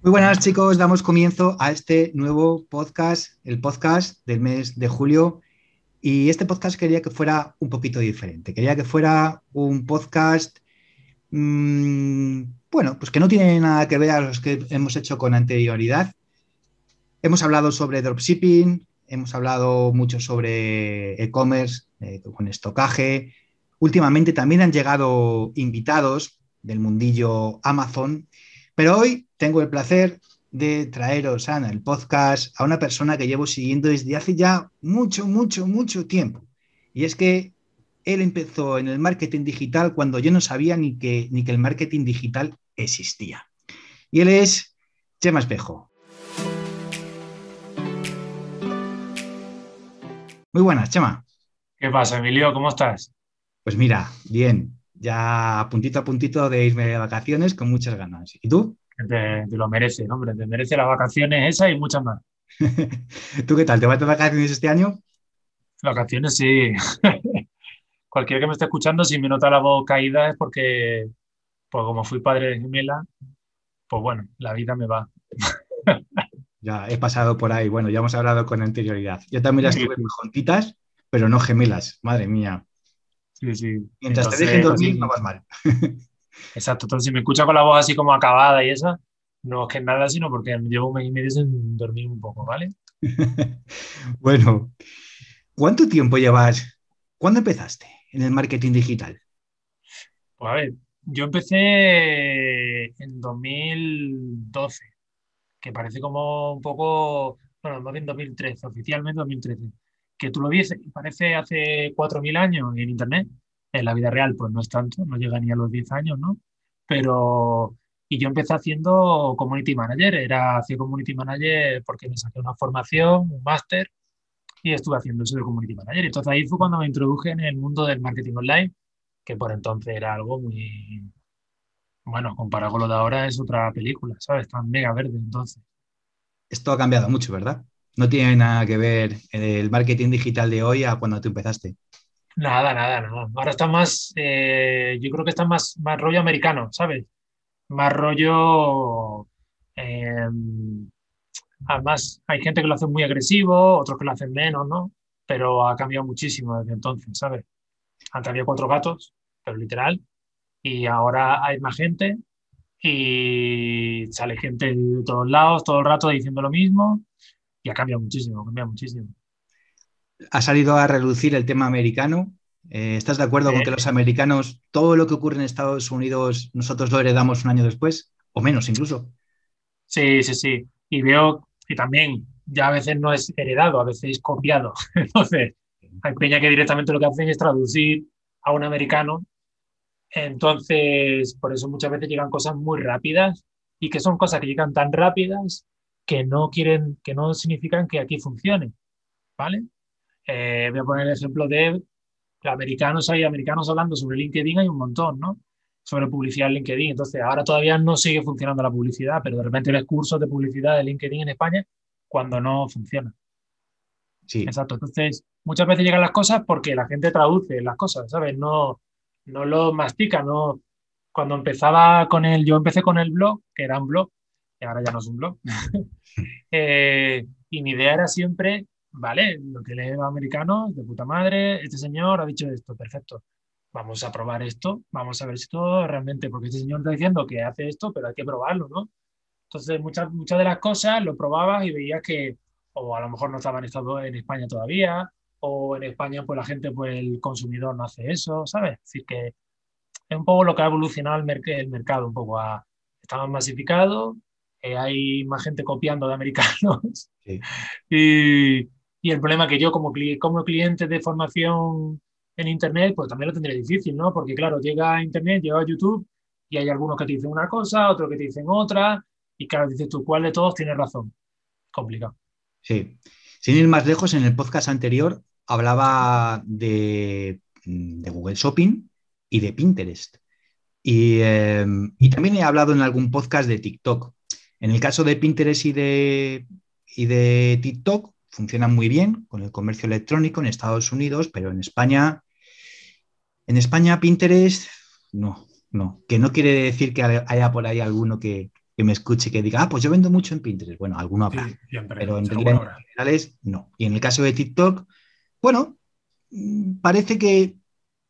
[0.00, 5.40] Muy buenas chicos, damos comienzo a este nuevo podcast, el podcast del mes de julio.
[6.00, 8.54] Y este podcast quería que fuera un poquito diferente.
[8.54, 10.58] Quería que fuera un podcast,
[11.30, 15.34] mmm, bueno, pues que no tiene nada que ver a los que hemos hecho con
[15.34, 16.14] anterioridad.
[17.20, 23.34] Hemos hablado sobre dropshipping, hemos hablado mucho sobre e-commerce, eh, con estocaje.
[23.80, 28.27] Últimamente también han llegado invitados del mundillo Amazon,
[28.78, 30.20] pero hoy tengo el placer
[30.52, 35.26] de traeros a el podcast a una persona que llevo siguiendo desde hace ya mucho,
[35.26, 36.46] mucho, mucho tiempo.
[36.94, 37.54] Y es que
[38.04, 41.58] él empezó en el marketing digital cuando yo no sabía ni que, ni que el
[41.58, 43.48] marketing digital existía.
[44.12, 44.76] Y él es
[45.20, 45.90] Chema Espejo.
[50.52, 51.24] Muy buenas, Chema.
[51.76, 52.52] ¿Qué pasa, Emilio?
[52.52, 53.12] ¿Cómo estás?
[53.64, 58.32] Pues mira, bien, ya a puntito a puntito de irme de vacaciones con muchas ganas.
[58.40, 58.76] ¿Y tú?
[59.08, 62.20] Te, lo merece, hombre, te merece las vacaciones esas y muchas más.
[63.46, 63.78] ¿Tú qué tal?
[63.78, 64.98] ¿Te vas de vacaciones este año?
[65.82, 66.72] Vacaciones, sí.
[68.08, 71.06] Cualquiera que me esté escuchando, si me nota la voz caída es porque,
[71.70, 73.04] pues como fui padre de gemela,
[73.88, 75.08] pues bueno, la vida me va.
[76.60, 77.68] ya he pasado por ahí.
[77.68, 79.20] Bueno, ya hemos hablado con anterioridad.
[79.30, 80.76] Yo también las tuve muy juntitas,
[81.10, 82.00] pero no gemelas.
[82.02, 82.64] Madre mía.
[83.38, 83.90] Sí, sí.
[84.00, 85.42] Mientras te dejen dormir, no vas mal.
[86.54, 86.86] Exacto.
[86.86, 88.98] Entonces, si me escucha con la voz así como acabada y esa,
[89.44, 92.44] no es que nada, sino porque llevo un mes y medio sin dormir un poco,
[92.44, 92.74] ¿vale?
[94.18, 94.72] bueno,
[95.54, 96.80] ¿cuánto tiempo llevas?
[97.16, 99.20] ¿Cuándo empezaste en el marketing digital?
[100.36, 104.84] Pues a ver, yo empecé en 2012,
[105.60, 109.62] que parece como un poco, bueno, más bien 2013, oficialmente 2013.
[110.18, 113.28] Que tú lo dices, parece hace 4.000 años en Internet
[113.72, 116.18] en la vida real, pues no es tanto, no llega ni a los 10 años,
[116.18, 116.38] ¿no?
[116.86, 117.76] Pero,
[118.08, 123.30] y yo empecé haciendo community manager, era hacer community manager porque me saqué una formación,
[123.30, 123.90] un máster,
[124.62, 126.04] y estuve haciendo eso de community manager.
[126.04, 128.72] Entonces ahí fue cuando me introduje en el mundo del marketing online,
[129.24, 131.02] que por entonces era algo muy,
[132.04, 134.48] bueno, comparado con lo de ahora es otra película, ¿sabes?
[134.48, 135.62] Tan mega verde entonces.
[136.48, 137.64] Esto ha cambiado mucho, ¿verdad?
[137.98, 141.74] No tiene nada que ver el marketing digital de hoy a cuando tú empezaste.
[142.36, 143.28] Nada, nada, nada.
[143.34, 147.06] Ahora está más, eh, yo creo que está más, más rollo americano, ¿sabes?
[147.70, 149.26] Más rollo...
[149.74, 150.88] Em,
[151.66, 154.92] además, hay gente que lo hace muy agresivo, otros que lo hacen menos, ¿no?
[155.26, 157.44] Pero ha cambiado muchísimo desde entonces, ¿sabes?
[158.12, 160.00] Antes había cuatro gatos, pero literal,
[160.62, 162.16] y ahora hay más gente
[162.80, 167.02] y sale gente de todos lados todo el rato diciendo lo mismo
[167.62, 169.08] y ha cambiado muchísimo, ha cambiado muchísimo
[170.30, 172.32] ha salido a reducir el tema americano.
[172.70, 176.50] Eh, ¿Estás de acuerdo con que los americanos, todo lo que ocurre en Estados Unidos,
[176.52, 178.12] nosotros lo heredamos un año después?
[178.32, 179.10] O menos incluso.
[179.86, 180.68] Sí, sí, sí.
[180.90, 184.74] Y veo que también ya a veces no es heredado, a veces es copiado.
[184.94, 185.54] Entonces,
[186.02, 188.06] hay peña que directamente lo que hacen es traducir
[188.42, 189.24] a un americano.
[190.10, 193.44] Entonces, por eso muchas veces llegan cosas muy rápidas
[193.78, 195.66] y que son cosas que llegan tan rápidas
[196.08, 198.72] que no quieren, que no significan que aquí funcione.
[199.36, 199.64] ¿Vale?
[200.26, 201.82] Eh, voy a poner el ejemplo de
[202.44, 205.38] americanos, hay americanos hablando sobre LinkedIn, hay un montón, ¿no?
[205.82, 206.92] Sobre publicidad en LinkedIn.
[206.92, 210.78] Entonces, ahora todavía no sigue funcionando la publicidad, pero de repente ves cursos de publicidad
[210.78, 211.62] de LinkedIn en España
[212.08, 213.12] cuando no funciona.
[214.26, 214.44] Sí.
[214.44, 214.76] Exacto.
[214.76, 218.36] Entonces, muchas veces llegan las cosas porque la gente traduce las cosas, ¿sabes?
[218.38, 218.80] No,
[219.26, 220.62] no lo mastica, no.
[221.12, 224.10] Cuando empezaba con el, yo empecé con el blog, que era un blog,
[224.60, 225.38] y ahora ya no es un blog.
[226.50, 231.62] Eh, y mi idea era siempre vale, lo que lee los americanos, de puta madre,
[231.62, 233.22] este señor ha dicho esto, perfecto.
[233.72, 237.26] Vamos a probar esto, vamos a ver si esto realmente, porque este señor está diciendo
[237.26, 238.88] que hace esto, pero hay que probarlo, ¿no?
[239.44, 242.38] Entonces, muchas, muchas de las cosas lo probabas y veías que,
[242.74, 246.44] o a lo mejor no estaban estado en España todavía, o en España, pues la
[246.44, 248.74] gente, pues el consumidor no hace eso, ¿sabes?
[248.74, 249.28] Es decir, que
[250.08, 252.66] es un poco lo que ha evolucionado el, el mercado, un poco a,
[253.02, 254.16] está masificado,
[254.62, 256.80] eh, hay más gente copiando de americanos
[257.24, 257.40] sí.
[257.88, 258.68] y,
[259.00, 262.00] y el problema que yo como, como cliente de formación
[262.36, 264.12] en Internet, pues también lo tendría difícil, ¿no?
[264.12, 266.06] Porque claro, llega a Internet, llega a YouTube
[266.48, 269.04] y hay algunos que te dicen una cosa, otros que te dicen otra,
[269.36, 271.12] y claro, dices tú, ¿cuál de todos tiene razón?
[271.70, 272.16] Complicado.
[272.62, 272.98] Sí.
[273.40, 278.88] Sin ir más lejos, en el podcast anterior hablaba de, de Google Shopping
[279.30, 280.16] y de Pinterest.
[280.82, 281.66] Y, eh,
[281.98, 284.14] y, también he hablado en algún podcast de TikTok.
[284.60, 286.46] En el caso de Pinterest y de,
[286.96, 291.60] y de TikTok, funcionan muy bien con el comercio electrónico en Estados Unidos, pero en
[291.60, 292.22] España,
[293.46, 294.68] en España Pinterest,
[295.12, 299.32] no, no, que no quiere decir que haya por ahí alguno que, que me escuche
[299.32, 300.78] que diga, ah, pues yo vendo mucho en Pinterest.
[300.78, 301.48] Bueno, alguno habrá,
[301.88, 303.72] pero en generales no.
[303.76, 304.86] Y en el caso de TikTok,
[305.42, 305.78] bueno,
[306.30, 307.56] mm, parece que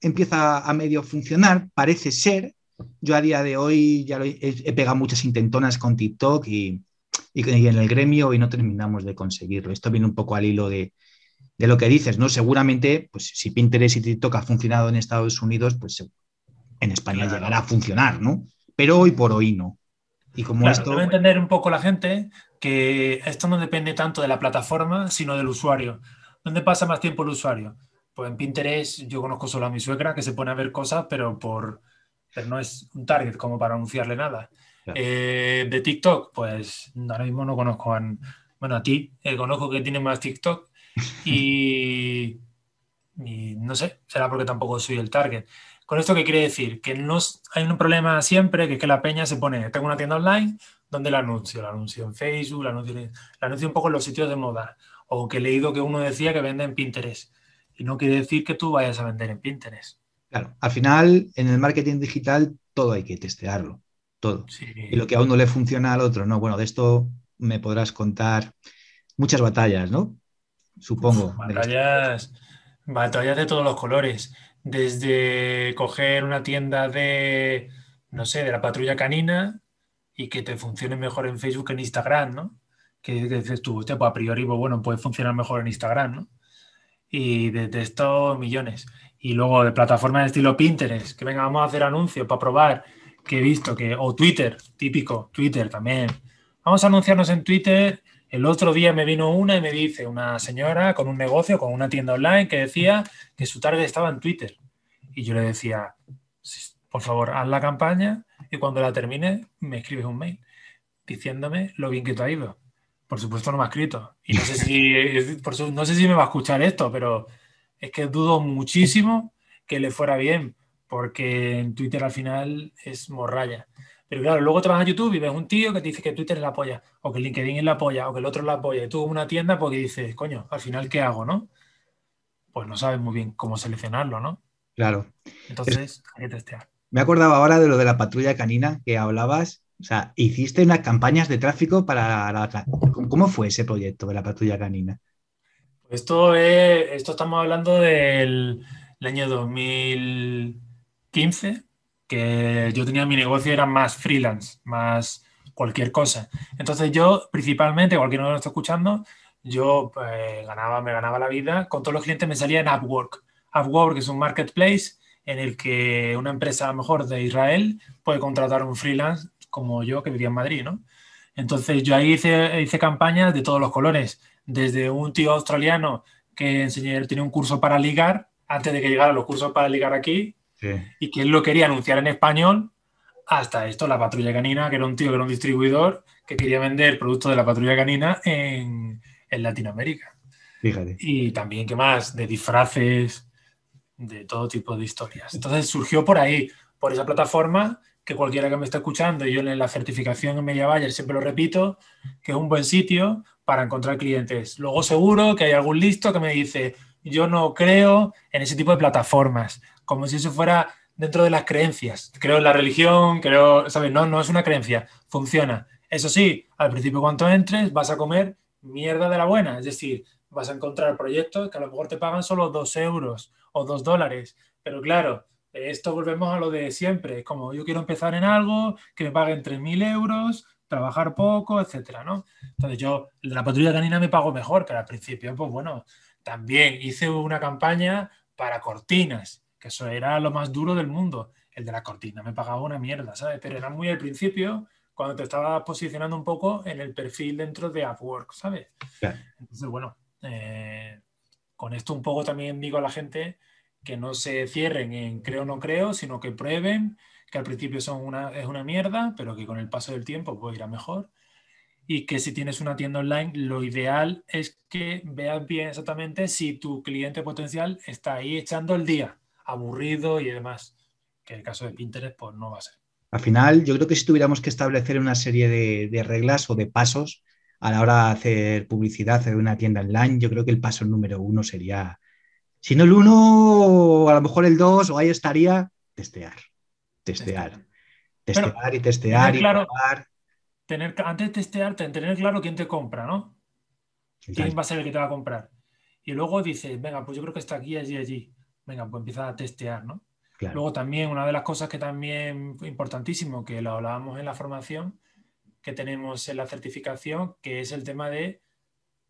[0.03, 2.55] empieza a medio funcionar, parece ser.
[3.01, 6.85] Yo a día de hoy ya he, pegado muchas intentonas con TikTok y,
[7.35, 9.73] y, en el gremio y no terminamos de conseguirlo.
[9.73, 10.93] Esto viene un poco al hilo de,
[11.59, 12.29] de lo que dices, ¿no?
[12.29, 16.09] Seguramente, pues si Pinterest y TikTok ha funcionado en Estados Unidos, pues
[16.81, 18.45] en España llegará a funcionar, ¿no?
[18.77, 19.79] Pero hoy por hoy no.
[20.37, 20.91] Y como esto...
[20.91, 22.31] Debe entender un poco la gente
[22.61, 26.01] que esto no depende tanto de la plataforma, sino del usuario.
[26.45, 27.77] ¿Dónde pasa más tiempo el usuario?
[28.15, 31.07] Pues en Pinterest yo conozco solo a mi suegra que se pone a ver cosas,
[31.11, 31.83] pero por
[32.35, 34.51] pero no es un target como para anunciarle nada.
[34.95, 38.01] Eh, de TikTok, pues ahora mismo no conozco a,
[38.59, 40.69] bueno, a ti, eh, conozco que tiene más TikTok
[41.25, 42.41] y,
[43.17, 45.47] y, no sé, será porque tampoco soy el target.
[45.87, 46.81] ¿Con esto qué quiere decir?
[46.81, 47.19] Que no
[47.55, 50.59] hay un problema siempre, que es que la peña se pone, tengo una tienda online,
[50.91, 51.63] ¿dónde la anuncio?
[51.63, 54.77] La anuncio en Facebook, la anuncio, la anuncio un poco en los sitios de moda,
[55.07, 57.35] o que he leído que uno decía que vende en Pinterest.
[57.75, 59.99] Y no quiere decir que tú vayas a vender en Pinterest.
[60.31, 63.81] Claro, al final en el marketing digital todo hay que testearlo,
[64.21, 64.47] todo.
[64.91, 67.09] Y lo que a uno le funciona al otro, no, bueno, de esto
[67.39, 68.53] me podrás contar
[69.17, 70.17] muchas batallas, ¿no?
[70.79, 71.35] Supongo.
[71.35, 72.33] batallas,
[72.85, 74.33] batallas de todos los colores
[74.63, 77.71] desde coger una tienda de,
[78.11, 79.61] no sé, de la patrulla canina
[80.15, 82.57] y que te funcione mejor en Facebook que en Instagram, ¿no?
[83.01, 86.29] Que, dices tú, pues a priori, pues bueno, puede funcionar mejor en Instagram, ¿no?
[87.11, 88.87] Y de, estos millones.
[89.19, 92.85] Y luego de plataformas de estilo Pinterest, que venga, vamos a hacer anuncios para probar,
[93.25, 96.09] que he visto que, o Twitter, típico, Twitter también.
[96.65, 100.39] Vamos a anunciarnos en Twitter el otro día me vino una y me dice una
[100.39, 104.21] señora con un negocio, con una tienda online, que decía que su target estaba en
[104.21, 104.59] Twitter.
[105.15, 105.95] Y yo le decía,
[106.91, 110.41] por favor, haz la campaña y cuando la termine me escribes un mail
[111.07, 112.59] diciéndome lo bien que te ha ido.
[113.09, 114.17] Por supuesto no me ha escrito.
[114.25, 117.27] Y no sé si, no sé si me va a escuchar esto, pero
[117.79, 119.35] es que dudo muchísimo
[119.67, 120.55] que le fuera bien,
[120.87, 123.67] porque en Twitter al final es morralla.
[124.09, 126.13] Pero claro, luego te vas a YouTube y ves un tío que te dice que
[126.13, 128.47] Twitter es la polla, o que LinkedIn es la polla, o que el otro es
[128.47, 131.49] la polla, y tú una tienda porque dices, coño, al final, ¿qué hago, no?
[132.53, 134.43] Pues no sabes muy bien cómo seleccionarlo, ¿no?
[134.75, 135.07] Claro.
[135.49, 136.71] Entonces, hay que testear.
[136.91, 139.63] Me acordaba ahora de lo de la patrulla canina que hablabas.
[139.81, 142.65] O sea, hiciste unas campañas de tráfico para la...
[143.09, 145.01] ¿Cómo fue ese proyecto de la patrulla canina?
[145.89, 148.67] Esto, es, esto estamos hablando del
[149.01, 151.63] año 2015,
[152.07, 156.29] que yo tenía mi negocio, era más freelance, más cualquier cosa.
[156.59, 159.05] Entonces yo, principalmente, cualquiera que nos está escuchando,
[159.43, 163.25] yo pues, ganaba, me ganaba la vida, con todos los clientes me salía en Upwork.
[163.55, 168.19] Upwork es un marketplace en el que una empresa a lo mejor de Israel puede
[168.19, 170.83] contratar un freelance como yo que vivía en Madrid, ¿no?
[171.35, 176.05] Entonces yo ahí hice, hice campañas de todos los colores, desde un tío australiano
[176.35, 179.93] que enseñé, tenía un curso para ligar, antes de que llegaran los cursos para ligar
[179.93, 180.35] aquí,
[180.99, 182.73] y que él lo quería anunciar en español
[183.27, 186.59] hasta esto, la patrulla canina, que era un tío que era un distribuidor que quería
[186.59, 190.17] vender productos de la patrulla canina en, en Latinoamérica.
[190.61, 190.97] Fíjate.
[190.99, 192.17] Y también, ¿qué más?
[192.17, 193.29] De disfraces,
[193.97, 195.35] de todo tipo de historias.
[195.35, 199.41] Entonces surgió por ahí, por esa plataforma, que cualquiera que me esté escuchando, y yo
[199.41, 201.77] en la certificación en Media Bayer siempre lo repito,
[202.23, 204.59] que es un buen sitio para encontrar clientes.
[204.59, 208.71] Luego seguro que hay algún listo que me dice, yo no creo en ese tipo
[208.71, 212.11] de plataformas como si eso fuera dentro de las creencias.
[212.19, 213.93] Creo en la religión, creo, ¿sabes?
[213.93, 215.67] No, no es una creencia, funciona.
[215.91, 220.07] Eso sí, al principio cuando entres vas a comer mierda de la buena, es decir,
[220.31, 223.85] vas a encontrar proyectos que a lo mejor te pagan solo dos euros o dos
[223.85, 225.27] dólares, pero claro,
[225.59, 229.43] esto volvemos a lo de siempre, como yo quiero empezar en algo, que me paguen
[229.43, 232.25] 3.000 euros, trabajar poco, etcétera, ¿no?
[232.43, 235.85] Entonces yo, la patrulla canina me pago mejor, pero al principio, pues bueno,
[236.23, 241.33] también hice una campaña para cortinas que eso era lo más duro del mundo.
[241.51, 243.41] El de la cortina me pagaba una mierda, ¿sabes?
[243.43, 247.71] Pero era muy al principio, cuando te estaba posicionando un poco en el perfil dentro
[247.71, 248.69] de Upwork, ¿sabes?
[249.39, 251.01] Entonces, bueno, eh,
[251.57, 253.39] con esto un poco también digo a la gente
[253.85, 256.99] que no se cierren en creo no creo, sino que prueben,
[257.31, 260.39] que al principio son una, es una mierda, pero que con el paso del tiempo
[260.39, 261.11] puede ir mejor.
[261.87, 266.55] Y que si tienes una tienda online, lo ideal es que veas bien exactamente si
[266.55, 269.19] tu cliente potencial está ahí echando el día
[269.49, 270.77] aburrido y demás,
[271.25, 272.75] que en el caso de Pinterest pues no va a ser.
[273.11, 276.67] Al final, yo creo que si tuviéramos que establecer una serie de, reglas o de
[276.67, 277.25] pasos
[277.59, 280.85] a la hora de hacer publicidad de una tienda online, yo creo que el paso
[280.85, 281.99] número uno sería,
[282.69, 286.35] si no el uno, a lo mejor el dos, o ahí estaría, testear.
[287.03, 287.65] Testear.
[288.25, 289.67] Testear y testear y claro,
[290.67, 293.35] tener, antes de testearte, tener claro quién te compra, ¿no?
[294.21, 295.49] ¿Quién va a ser el que te va a comprar?
[296.03, 298.35] Y luego dices, venga, pues yo creo que está aquí, allí, allí.
[298.67, 300.05] Venga, pues empieza a testear, ¿no?
[300.39, 305.01] Luego también, una de las cosas que también importantísimo, que lo hablábamos en la formación,
[305.63, 308.43] que tenemos en la certificación, que es el tema de,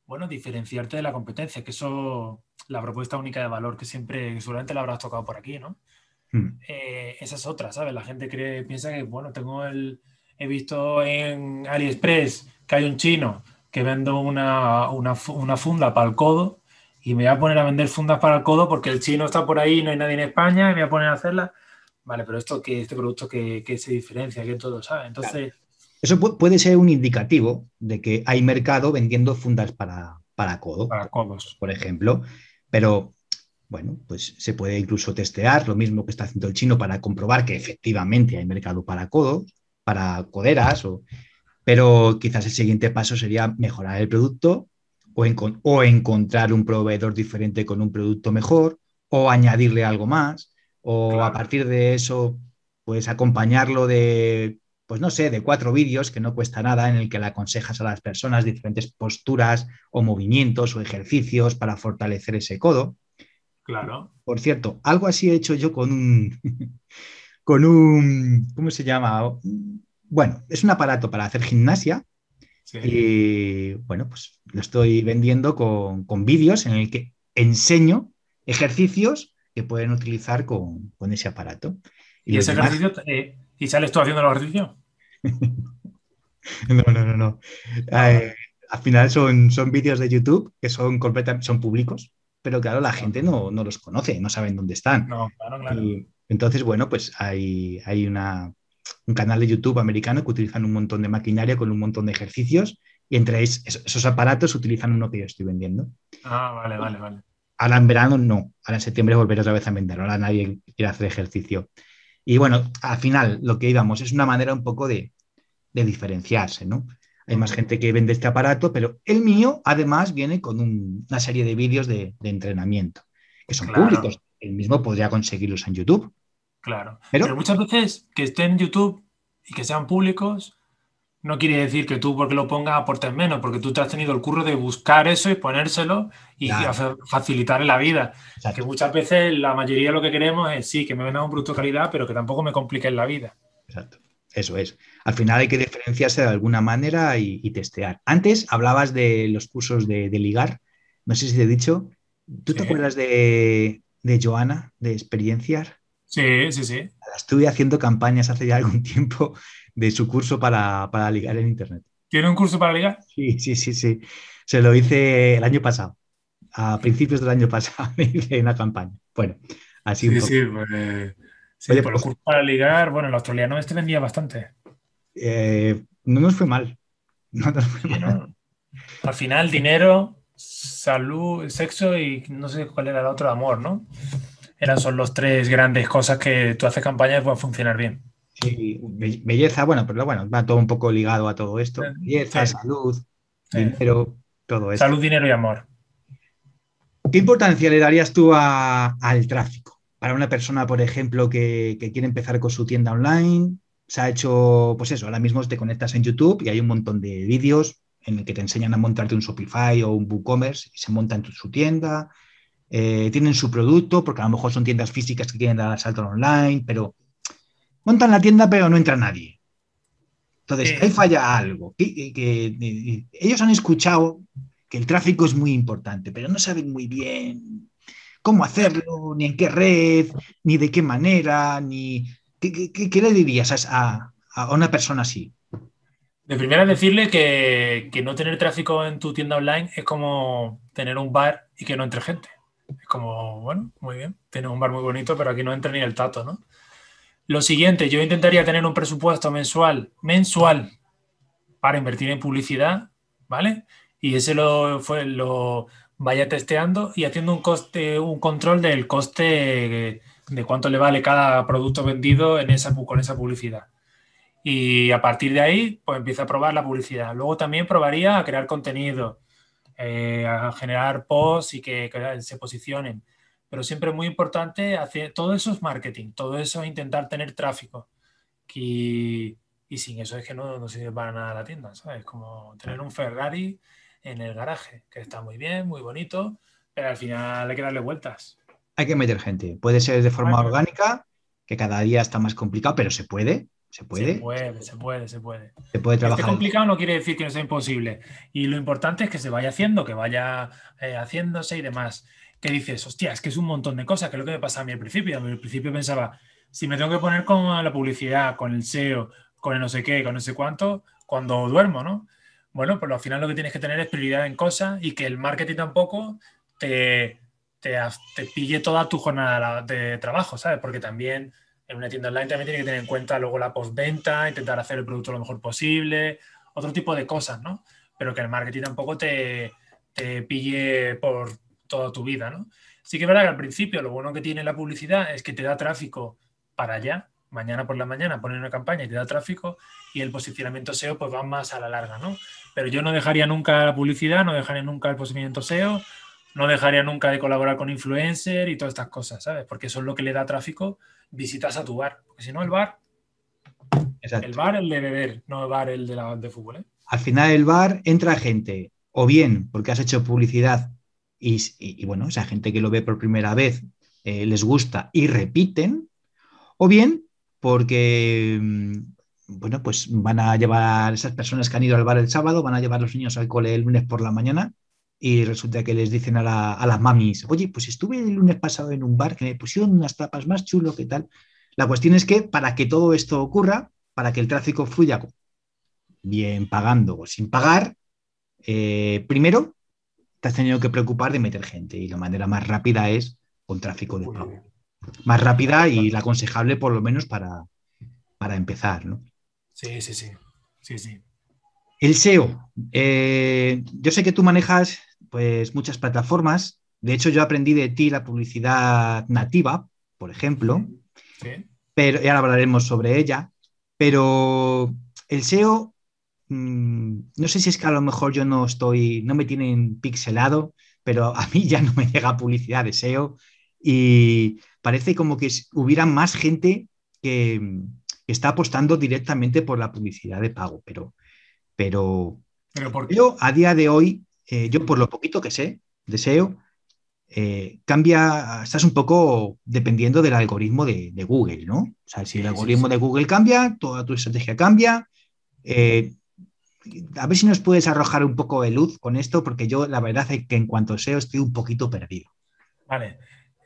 [0.07, 4.75] bueno, diferenciarte de la competencia, que eso, la propuesta única de valor, que siempre, seguramente
[4.75, 5.77] la habrás tocado por aquí, ¿no?
[6.31, 6.59] Hmm.
[6.69, 7.93] Eh, esa es otra, ¿sabes?
[7.93, 10.01] La gente cree, piensa que, bueno, tengo el,
[10.39, 16.09] he visto en AliExpress que hay un chino que vende una, una, una funda para
[16.09, 16.61] el codo
[17.03, 19.47] y me voy a poner a vender fundas para el codo porque el chino está
[19.47, 21.53] por ahí, no hay nadie en España, y me voy a poner a hacerla.
[22.05, 25.09] Vale, pero esto que este producto que, que se diferencia, que todo, ¿sabes?
[25.09, 25.53] Entonces.
[26.01, 30.89] Eso puede ser un indicativo de que hay mercado vendiendo fundas para, para codo.
[30.89, 31.57] Para codos.
[31.59, 32.23] Por ejemplo.
[32.71, 33.15] Pero
[33.69, 37.45] bueno, pues se puede incluso testear lo mismo que está haciendo el chino para comprobar
[37.45, 39.53] que efectivamente hay mercado para codos,
[39.85, 41.03] para coderas, o,
[41.65, 44.69] pero quizás el siguiente paso sería mejorar el producto
[45.63, 51.33] o, encontrar un proveedor diferente con un producto mejor, o añadirle algo más, o a
[51.33, 52.39] partir de eso,
[52.85, 54.59] pues acompañarlo de,
[54.89, 57.79] pues no sé, de cuatro vídeos que no cuesta nada, en el que le aconsejas
[57.83, 62.97] a las personas diferentes posturas o movimientos o ejercicios para fortalecer ese codo.
[63.65, 64.15] Claro.
[64.25, 66.41] Por cierto, algo así he hecho yo con un,
[67.45, 69.39] con un, ¿cómo se llama?
[70.05, 72.03] Bueno, es un aparato para hacer gimnasia
[72.73, 78.11] y bueno, pues lo estoy vendiendo con, vídeos en el que enseño
[78.47, 81.77] ejercicios que pueden utilizar con, ese aparato.
[82.25, 84.78] ¿Y, ese ejercicio, eh, ¿y sales tú haciendo el ejercicio?
[86.69, 87.41] no, no, no, no.
[87.93, 88.35] Ah, eh,
[88.71, 91.01] al final son, son vídeos de YouTube que son
[91.41, 95.09] son públicos, pero claro, la gente no, los conoce, no saben dónde están.
[95.09, 95.83] No, claro, claro.
[96.29, 98.53] entonces, bueno, pues hay, hay una,
[99.07, 102.13] un canal de YouTube americano que utilizan un montón de maquinaria con un montón de
[102.13, 105.89] ejercicios y entre esos aparatos utilizan uno que yo estoy vendiendo.
[106.25, 107.21] Ah, vale, vale, vale.
[107.57, 110.91] Ahora en verano no, ahora en septiembre volveré otra vez a vender, ahora nadie quiere
[110.91, 111.71] hacer ejercicio.
[112.31, 115.15] Y bueno, al final lo que íbamos es una manera un poco de,
[115.73, 116.87] diferenciarse, ¿no?
[117.27, 121.43] Hay más gente que vende este aparato, pero el mío además viene con una serie
[121.43, 123.01] de vídeos de, entrenamiento,
[123.47, 124.21] que son públicos.
[124.41, 126.13] El mismo podría conseguirlos en YouTube.
[126.61, 127.01] Claro.
[127.11, 129.03] Pero, muchas veces que estén en YouTube
[129.47, 130.58] y que sean públicos,
[131.23, 134.13] no quiere decir que tú porque lo pongas aportes menos, porque tú te has tenido
[134.13, 136.51] el curro de buscar eso y ponérselo y
[137.07, 138.13] facilitar la vida.
[138.37, 141.05] O sea, que muchas veces la mayoría de lo que queremos es sí, que me
[141.05, 143.37] venga un producto de calidad, pero que tampoco me complique la vida.
[143.67, 143.99] Exacto.
[144.33, 144.79] Eso es.
[145.05, 148.01] Al final hay que diferenciarse de alguna manera y, testear.
[148.05, 150.61] Antes hablabas de los cursos de, ligar.
[151.05, 151.91] No sé si te he dicho.
[152.45, 155.79] ¿Tú te acuerdas de, de Joana, de Experienciar?
[156.05, 156.89] Sí, sí, sí.
[157.17, 159.35] Estuve haciendo campañas hace ya algún tiempo
[159.79, 161.83] de su curso para, ligar en Internet.
[162.09, 162.99] ¿Tiene un curso para ligar?
[163.15, 164.01] Sí, sí, sí, sí.
[164.45, 165.97] Se lo hice el año pasado.
[166.53, 168.93] A principios del año pasado hice una campaña.
[169.15, 169.37] Bueno,
[169.85, 171.15] así sí, Sí, pues,
[171.59, 174.51] sí, por pues, curso para ligar, bueno, el australiano este vendía bastante.
[175.15, 176.77] Eh, no nos fue mal.
[177.31, 178.35] No nos fue mal.
[179.03, 183.87] Al final, dinero, salud, sexo y no sé cuál era el otro, amor, ¿no?
[184.59, 188.03] eran son los tres grandes cosas que tú haces campañas y pueden funcionar bien.
[188.41, 188.81] Sí,
[189.25, 191.83] belleza, bueno, pero bueno, va todo un poco ligado a todo esto.
[192.01, 192.97] Belleza, salud,
[193.53, 194.17] dinero,
[194.47, 194.85] todo eso.
[194.85, 195.67] Salud, dinero y amor.
[197.11, 199.81] ¿Qué importancia le darías tú al tráfico?
[199.99, 204.75] Para una persona, por ejemplo, que, quiere empezar con su tienda online, se ha hecho,
[204.79, 208.21] pues eso, ahora mismo te conectas en YouTube y hay un montón de vídeos en
[208.21, 211.25] el que te enseñan a montarte un Shopify o un WooCommerce y se monta en
[211.25, 212.09] su tienda,
[212.71, 216.07] eh, tienen su producto, porque a lo mejor son tiendas físicas que quieren dar salto
[216.07, 216.95] online, pero
[217.89, 219.41] montan la tienda pero no entra nadie.
[220.41, 221.75] Entonces, ahí falla algo.
[221.79, 224.21] Que, ellos han escuchado
[224.69, 227.71] que el tráfico es muy importante, pero no saben muy bien
[228.21, 230.07] cómo hacerlo, ni en qué red,
[230.45, 232.05] ni de qué manera, ni...
[232.39, 234.13] ¿Qué, le dirías a,
[234.51, 235.33] una persona así?
[236.25, 240.99] De primera decirle que, que no tener tráfico en tu tienda online es como tener
[240.99, 242.29] un bar y que no entre gente.
[242.69, 245.81] Es como, bueno, muy bien, tiene un bar muy bonito, pero aquí no entra ni
[245.81, 246.39] el tato, ¿no?
[247.29, 250.73] Lo siguiente, yo intentaría tener un presupuesto mensual, mensual,
[251.61, 252.91] para invertir en publicidad,
[253.29, 253.65] ¿vale?
[254.01, 260.03] Y ese lo, fue, lo vaya testeando y haciendo un coste, un control del coste
[260.29, 263.69] de cuánto le vale cada producto vendido en esa, con esa publicidad.
[264.43, 267.15] Y a partir de ahí, pues empieza a probar la publicidad.
[267.15, 269.21] Luego también probaría a crear contenido
[269.81, 271.89] eh, a generar posts y que,
[272.21, 273.05] se posicionen.
[273.49, 277.33] Pero siempre es muy importante hacer todo eso es marketing, todo eso es intentar tener
[277.33, 277.89] tráfico.
[278.55, 279.37] Y
[279.69, 282.05] y sin eso es que no, no sirve para nada la tienda, ¿sabes?
[282.05, 283.61] Como tener un Ferrari
[284.03, 286.39] en el garaje, que está muy bien, muy bonito,
[286.73, 288.39] pero al final hay que darle vueltas.
[288.77, 289.59] Hay que meter gente.
[289.61, 291.07] Puede ser de forma orgánica,
[291.45, 293.49] que cada día está más complicado, pero se puede.
[293.71, 294.15] Se puede.
[294.15, 295.53] Se puede, se puede, se puede.
[295.73, 296.25] Se puede trabajar.
[296.25, 298.01] Que complicado no quiere decir que no sea imposible.
[298.33, 300.49] Y lo importante es que se vaya haciendo, que vaya
[300.81, 302.07] eh, haciéndose y demás.
[302.41, 304.39] Que dices, hostia, es que es un montón de cosas, que es lo que me
[304.39, 305.19] pasa a mí al principio.
[305.19, 306.19] Al principio pensaba,
[306.51, 309.83] si me tengo que poner con la publicidad, con el SEO, con el no sé
[309.83, 312.07] qué, con no sé cuánto, cuando duermo, ¿no?
[312.53, 315.07] Bueno, pues al final lo que tienes que tener es prioridad en cosas y que
[315.07, 316.19] el marketing tampoco
[316.59, 317.21] te,
[317.61, 317.79] te,
[318.17, 320.59] te pille toda tu jornada de trabajo, ¿sabes?
[320.59, 321.33] Porque también
[321.69, 324.79] en una tienda online también tiene que tener en cuenta luego la postventa, intentar hacer
[324.79, 326.19] el producto lo mejor posible,
[326.55, 327.63] otro tipo de cosas, ¿no?
[327.99, 329.53] Pero que el marketing tampoco te,
[329.93, 331.31] te pille por
[331.69, 332.49] toda tu vida, ¿no?
[332.83, 335.33] Sí que es verdad que al principio lo bueno que tiene la publicidad es que
[335.33, 336.19] te da tráfico
[336.57, 339.59] para allá, mañana por la mañana poner una campaña y te da tráfico
[339.95, 342.17] y el posicionamiento SEO pues va más a la larga, ¿no?
[342.55, 345.83] Pero yo no dejaría nunca la publicidad, no dejaría nunca el posicionamiento SEO,
[346.35, 349.45] no dejaría nunca de colaborar con influencer y todas estas cosas, ¿sabes?
[349.45, 350.79] Porque eso es lo que le da tráfico
[351.11, 351.99] visitas a tu bar.
[352.07, 352.79] Porque si no, el bar.
[354.01, 356.57] El bar, el de beber, no el bar, el de, la, de fútbol.
[356.57, 356.65] ¿eh?
[356.87, 360.71] Al final, el bar entra gente, o bien porque has hecho publicidad
[361.19, 363.65] y, bueno, esa gente que lo ve por primera vez
[364.05, 365.89] eh, les gusta y repiten,
[366.57, 367.05] o bien
[367.41, 368.77] porque mm,
[369.29, 372.55] bueno, pues van a llevar esas personas que han ido al bar el sábado, van
[372.55, 374.55] a llevar los niños al cole el lunes por la mañana
[374.99, 378.73] y resulta que les dicen a, a, las mamis, oye, pues estuve el lunes pasado
[378.73, 381.09] en un bar que me pusieron unas tapas más chulo que tal.
[381.57, 385.01] La cuestión es que para que todo esto ocurra, para que el tráfico fluya
[386.03, 387.77] bien pagando o sin pagar,
[388.47, 389.57] eh, primero
[390.21, 393.61] te has tenido que preocupar de meter gente y la manera más rápida es con
[393.61, 394.43] tráfico de pago.
[395.05, 397.45] Más rápida y la aconsejable por lo menos para,
[398.19, 399.03] para empezar, ¿no?
[399.53, 400.11] Sí, sí, sí.
[400.61, 401.01] Sí, sí.
[401.81, 402.51] El SEO.
[402.73, 404.79] Eh, yo sé que tú manejas
[405.11, 406.61] pues muchas plataformas.
[406.81, 410.67] De hecho, yo aprendí de ti la publicidad nativa, por ejemplo.
[411.75, 413.33] Pero ya hablaremos sobre ella.
[413.77, 414.75] Pero
[415.09, 415.75] el SEO,
[416.29, 419.81] mm, no sé si es que a lo mejor yo no estoy, no me tienen
[419.81, 423.17] pixelado, pero a mí ya no me llega publicidad de SEO
[423.61, 426.69] y parece como que hubiera más gente
[427.03, 427.41] que,
[428.07, 430.95] está apostando directamente por la publicidad de pago, pero,
[431.57, 432.19] pero,
[432.55, 436.39] ¿Pero yo a día de hoy eh, yo por lo poquito que sé deseo
[437.11, 441.61] eh, cambia, estás un poco dependiendo del algoritmo de, Google, ¿no?
[441.61, 444.89] O sea, si el algoritmo de Google cambia, toda tu estrategia cambia.
[445.43, 445.95] Eh,
[446.97, 449.81] a ver si nos puedes arrojar un poco de luz con esto, porque yo la
[449.81, 452.11] verdad es que en cuanto SEO estoy un poquito perdido.
[452.67, 452.99] Vale.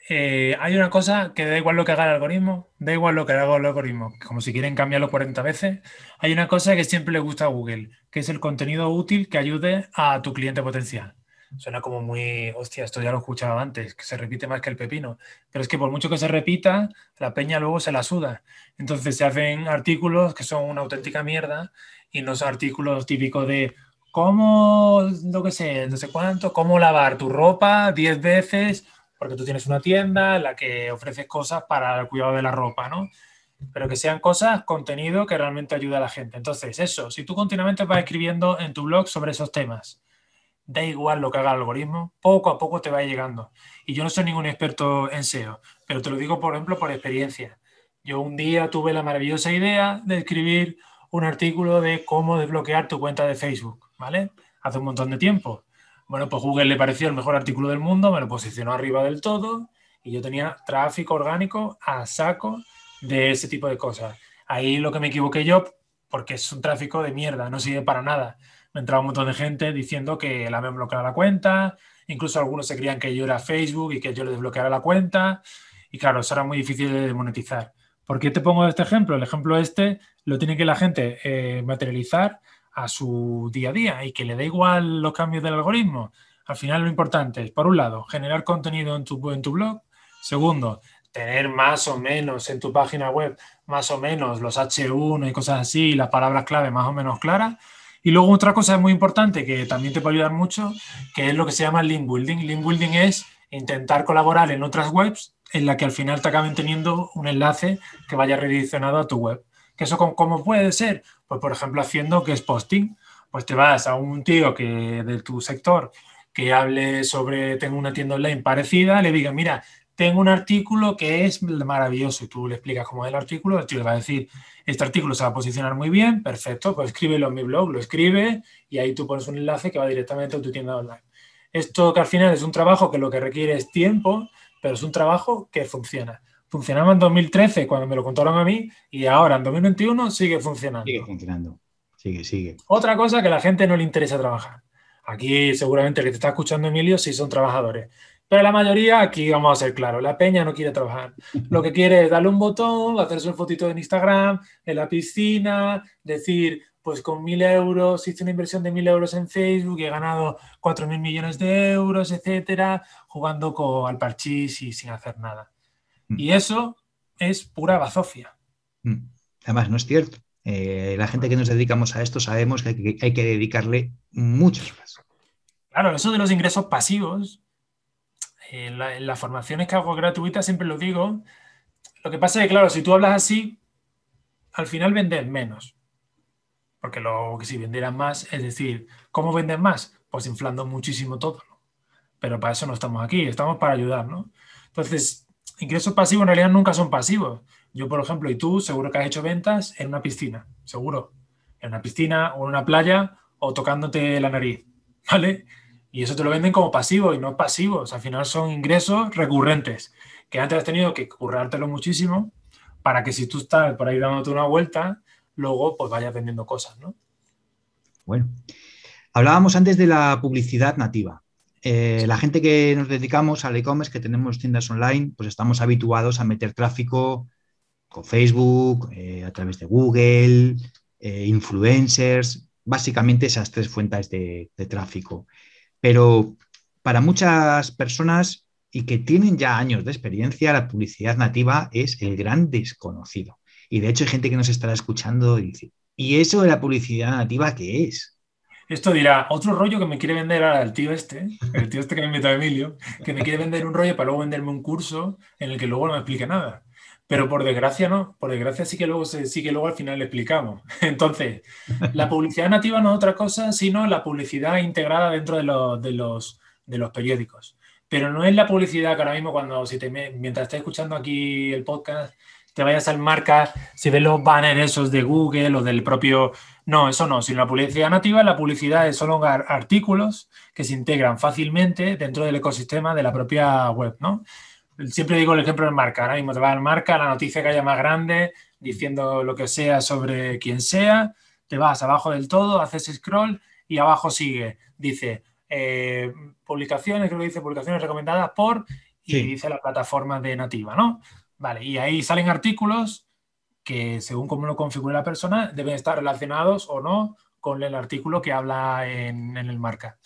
[0.08, 3.32] hay una cosa que da igual lo que haga el algoritmo, da igual lo que
[3.32, 5.80] haga el algoritmo, como si quieren cambiarlo 40 veces.
[6.18, 9.38] Hay una cosa que siempre le gusta a Google, que es el contenido útil que
[9.38, 11.14] ayude a tu cliente potencial.
[11.58, 14.70] Suena como muy, hostia, esto ya lo he escuchado antes, que se repite más que
[14.70, 15.18] el pepino.
[15.50, 16.88] Pero es que por mucho que se repita,
[17.18, 18.42] la peña luego se la suda.
[18.78, 21.72] Entonces se hacen artículos que son una auténtica mierda
[22.10, 23.74] y no son artículos típicos de
[24.10, 28.86] cómo, lo que sé, no sé cuánto, cómo lavar tu ropa 10 veces,
[29.18, 32.50] porque tú tienes una tienda en la que ofreces cosas para el cuidado de la
[32.50, 33.08] ropa, ¿no?
[33.72, 36.36] pero que sean cosas, contenido que realmente ayude a la gente.
[36.36, 40.01] Entonces, eso, si tú continuamente vas escribiendo en tu blog sobre esos temas,
[40.72, 43.50] da igual lo que haga el algoritmo, poco a poco te va llegando.
[43.87, 46.90] Y yo no soy ningún experto en SEO, pero te lo digo, por ejemplo, por
[46.90, 47.58] experiencia.
[48.04, 50.78] Yo un día tuve la maravillosa idea de escribir
[51.11, 54.32] un artículo de cómo desbloquear tu cuenta de Facebook, ¿vale?
[54.62, 55.64] Hace un montón de tiempo.
[56.08, 59.20] Bueno, pues Google le pareció el mejor artículo del mundo, me lo posicionó arriba del
[59.20, 59.68] todo
[60.02, 62.62] y yo tenía tráfico orgánico a saco
[63.02, 64.18] de ese tipo de cosas.
[64.46, 65.64] Ahí lo que me equivoqué yo,
[66.08, 68.37] porque es un tráfico de mierda, no sirve para nada.
[68.74, 72.66] Me entraba un montón de gente diciendo que la habían bloqueado la cuenta, incluso algunos
[72.66, 75.42] se creían que yo era Facebook y que yo le desbloqueara la cuenta.
[75.90, 77.72] Y claro, eso era muy difícil de monetizar.
[78.06, 79.16] ¿Por qué te pongo este ejemplo?
[79.16, 82.40] El ejemplo este lo tiene que la gente eh, materializar
[82.72, 86.12] a su día a día y que le da igual los cambios del algoritmo.
[86.46, 89.82] Al final lo importante es, por un lado, generar contenido en tu, en tu blog.
[90.22, 90.80] Segundo,
[91.12, 95.61] tener más o menos en tu página web, más o menos los H1 y cosas
[95.61, 97.56] así, las palabras clave más o menos claras.
[98.02, 100.72] Y luego otra cosa muy importante que también te puede ayudar mucho,
[101.14, 102.38] que es lo que se llama link building.
[102.38, 106.54] Link building es intentar colaborar en otras webs en la que al final te acaben
[106.54, 109.44] teniendo un enlace que vaya redireccionado a tu web.
[109.76, 111.02] ¿Que eso cómo puede ser?
[111.26, 112.96] Pues por ejemplo haciendo que es posting.
[113.30, 115.92] Pues te vas a un tío que de tu sector
[116.32, 119.64] que hable sobre tengo una tienda online parecida, le diga, mira,
[120.02, 123.66] tengo un artículo que es maravilloso y tú le explicas cómo es el artículo, el
[123.66, 124.28] tío le va a decir,
[124.66, 127.78] este artículo se va a posicionar muy bien, perfecto, pues escríbelo en mi blog, lo
[127.78, 131.04] escribe y ahí tú pones un enlace que va directamente a tu tienda online.
[131.52, 134.28] Esto que al final es un trabajo que lo que requiere es tiempo,
[134.60, 136.20] pero es un trabajo que funciona.
[136.48, 140.84] Funcionaba en 2013 cuando me lo contaron a mí y ahora en 2021 sigue funcionando.
[140.84, 141.60] Sigue funcionando,
[141.96, 142.56] sigue, sigue.
[142.66, 144.64] Otra cosa que a la gente no le interesa trabajar.
[145.04, 147.88] Aquí seguramente el que te está escuchando, Emilio, sí son trabajadores.
[148.32, 151.12] Pero la mayoría, aquí vamos a ser claros, la peña no quiere trabajar.
[151.50, 155.84] Lo que quiere es darle un botón, hacerse un fotito en Instagram, en la piscina,
[156.02, 159.90] decir, pues con mil euros hice una inversión de mil euros en Facebook y he
[159.90, 165.52] ganado cuatro mil millones de euros, etcétera, jugando con, al parchís y sin hacer nada.
[166.08, 166.18] Mm.
[166.18, 166.78] Y eso
[167.18, 168.34] es pura bazofia.
[168.82, 169.10] Mm.
[169.44, 170.16] Además, no es cierto.
[170.44, 174.96] Eh, la gente que nos dedicamos a esto sabemos que hay, que dedicarle muchas horas.
[175.68, 177.42] Claro, eso de los ingresos pasivos,
[178.52, 181.22] en, las formaciones que hago gratuitas siempre lo digo.
[182.04, 183.58] Lo que pasa es que, claro, si tú hablas así,
[184.52, 185.74] al final vendes menos.
[186.78, 189.98] Porque lo que si vendieran más, es decir, ¿cómo venden más?
[190.10, 191.42] Pues inflando muchísimo todo.
[192.18, 194.30] Pero para eso no estamos aquí, estamos para ayudar, ¿no?
[194.66, 195.26] Entonces,
[195.58, 197.40] ingresos pasivos en realidad nunca son pasivos.
[197.72, 201.14] Yo, por ejemplo, y tú, seguro que has hecho ventas en una piscina, seguro.
[201.58, 204.66] En una piscina o en una playa o tocándote la nariz,
[205.10, 205.46] ¿vale?
[205.92, 207.92] Y eso te lo venden como pasivo y no pasivos.
[207.92, 209.94] Al final son ingresos recurrentes
[210.31, 212.33] que antes has tenido que currártelo muchísimo
[212.83, 215.02] para que si tú estás por ahí dándote una vuelta,
[215.37, 216.94] luego pues vayas vendiendo cosas, ¿no?
[218.05, 218.28] Bueno,
[219.12, 221.22] hablábamos antes de la publicidad nativa.
[221.62, 226.18] Eh, la gente que nos dedicamos al e-commerce, que tenemos tiendas online, pues estamos habituados
[226.18, 227.28] a meter tráfico
[227.88, 230.57] con Facebook, eh, a través de Google,
[230.98, 235.26] eh, influencers, básicamente esas tres fuentes de, tráfico.
[235.82, 236.36] Pero
[236.82, 242.16] para muchas personas y que tienen ya años de experiencia, la publicidad nativa es el
[242.16, 243.38] gran desconocido.
[243.68, 246.60] Y de hecho hay gente que nos estará escuchando y dice, ¿y eso de la
[246.60, 248.16] publicidad nativa qué es?
[248.68, 251.96] Esto dirá, otro rollo que me quiere vender ahora el tío este, el tío este
[251.96, 255.18] que me invitó Emilio, que me quiere vender un rollo para luego venderme un curso
[255.38, 256.62] en el que luego no me explique nada.
[257.06, 260.06] Pero por desgracia no, por desgracia sí que luego, sí que luego al final le
[260.06, 260.62] explicamos.
[260.80, 261.42] Entonces,
[261.92, 265.92] la publicidad nativa no es otra cosa, sino la publicidad integrada dentro de los, de
[265.92, 267.56] los, de los periódicos.
[267.88, 271.52] Pero no es la publicidad que ahora mismo cuando, si te, mientras estés escuchando aquí
[271.52, 272.14] el podcast,
[272.54, 276.32] te vayas al marca, si ves los banners esos de Google o del propio...
[276.64, 281.18] No, eso no, sino la publicidad nativa, la publicidad es solo artículos que se integran
[281.18, 284.22] fácilmente dentro del ecosistema de la propia web, ¿no?
[284.88, 286.02] Siempre digo el ejemplo del marca.
[286.02, 289.48] Ahora mismo te vas al marca, la noticia que haya más grande, diciendo lo que
[289.48, 291.14] sea sobre quien sea,
[291.46, 294.58] te vas abajo del todo, haces scroll y abajo sigue.
[294.76, 296.12] Dice eh,
[296.44, 298.64] publicaciones, creo que dice publicaciones recomendadas por
[299.04, 301.00] y dice la plataforma de nativa, ¿no?
[301.38, 303.08] Vale, y ahí salen artículos
[303.64, 308.22] que según cómo lo configure la persona deben estar relacionados o no con el artículo
[308.22, 309.98] que habla en el marca.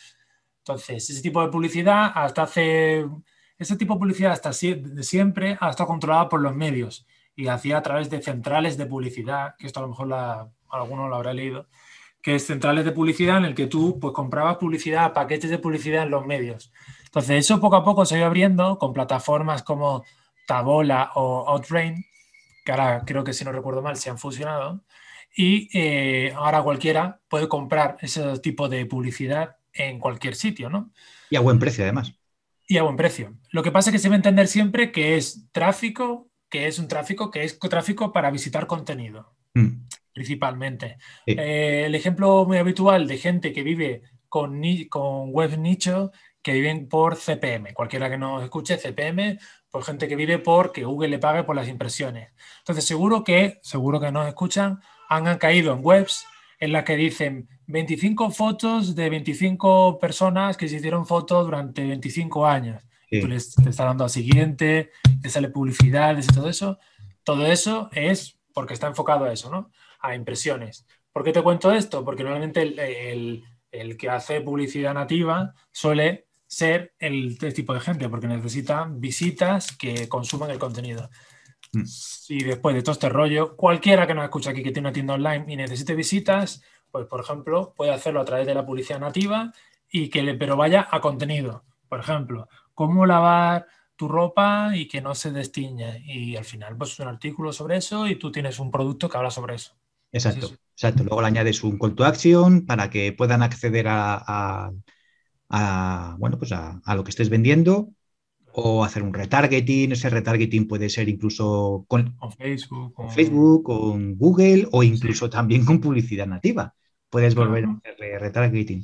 [0.67, 3.07] Entonces, ese tipo de publicidad hasta hace
[3.59, 7.83] ese tipo de publicidad hasta siempre ha estado controlada por los medios y hacía a
[7.83, 10.13] través de centrales de publicidad, que esto a lo mejor
[10.71, 11.67] alguno lo habrá leído,
[12.23, 16.03] que es centrales de publicidad en el que tú pues comprabas publicidad, paquetes de publicidad
[16.03, 16.73] en los medios.
[17.05, 20.05] Entonces eso poco a poco se ha ido abriendo con plataformas como
[20.47, 22.05] Tabola o Outrain,
[22.65, 24.85] que ahora creo que si no recuerdo mal se han fusionado,
[25.35, 30.91] y eh, ahora cualquiera puede comprar ese tipo de publicidad en cualquier sitio, ¿no?
[31.29, 32.15] Y a buen precio además
[32.67, 33.35] y a buen precio.
[33.51, 36.89] Lo que pasa es que se debe entender siempre que es tráfico, que es un
[36.89, 39.87] tráfico, que es tráfico para visitar contenido, mm.
[40.13, 40.99] principalmente.
[41.27, 46.89] Eh, el ejemplo muy habitual de gente que vive con, con web nicho, que viven
[46.89, 47.73] por CPM.
[47.75, 49.39] Cualquiera que nos escuche, CPM,
[49.71, 52.31] por gente que vive por que Google le pague por las impresiones.
[52.59, 56.25] Entonces, seguro que, seguro que nos escuchan, han caído en webs
[56.59, 62.47] en las que dicen 25 fotos de 25 personas que se hicieron fotos durante 25
[62.47, 62.83] años.
[63.09, 64.91] Tú les te estás dando al siguiente,
[65.23, 66.79] te sale publicidad, y todo eso.
[67.23, 69.71] Todo eso es porque está enfocado a eso, ¿no?
[70.01, 70.87] A impresiones.
[71.13, 72.05] ¿Por qué te cuento esto?
[72.05, 78.09] Porque normalmente el, el, que hace publicidad nativa suele ser el, este tipo de gente,
[78.09, 81.09] porque necesita visitas que consuman el contenido.
[81.77, 81.85] Mm.
[82.29, 85.15] Y después de todo este rollo, cualquiera que nos escuche aquí que tiene una tienda
[85.15, 89.53] online y necesite visitas, pues por ejemplo, puede hacerlo a través de la publicidad nativa
[89.91, 91.65] y que le, pero vaya a contenido.
[91.89, 96.03] Por ejemplo, cómo lavar tu ropa y que no se destiñe.
[96.05, 99.31] Y al final, pues un artículo sobre eso y tú tienes un producto que habla
[99.31, 99.75] sobre eso.
[100.13, 101.05] Exacto, exacto.
[101.05, 104.71] Luego le añades un call to action para que puedan acceder a,
[106.19, 107.91] bueno, pues a, lo que estés vendiendo
[108.59, 109.93] o hacer un retargeting.
[109.93, 115.81] Ese retargeting puede ser incluso con, Facebook, con Facebook, con Google o incluso también con
[115.81, 116.75] publicidad nativa.
[117.11, 118.83] Puedes volver a hacer retargeting.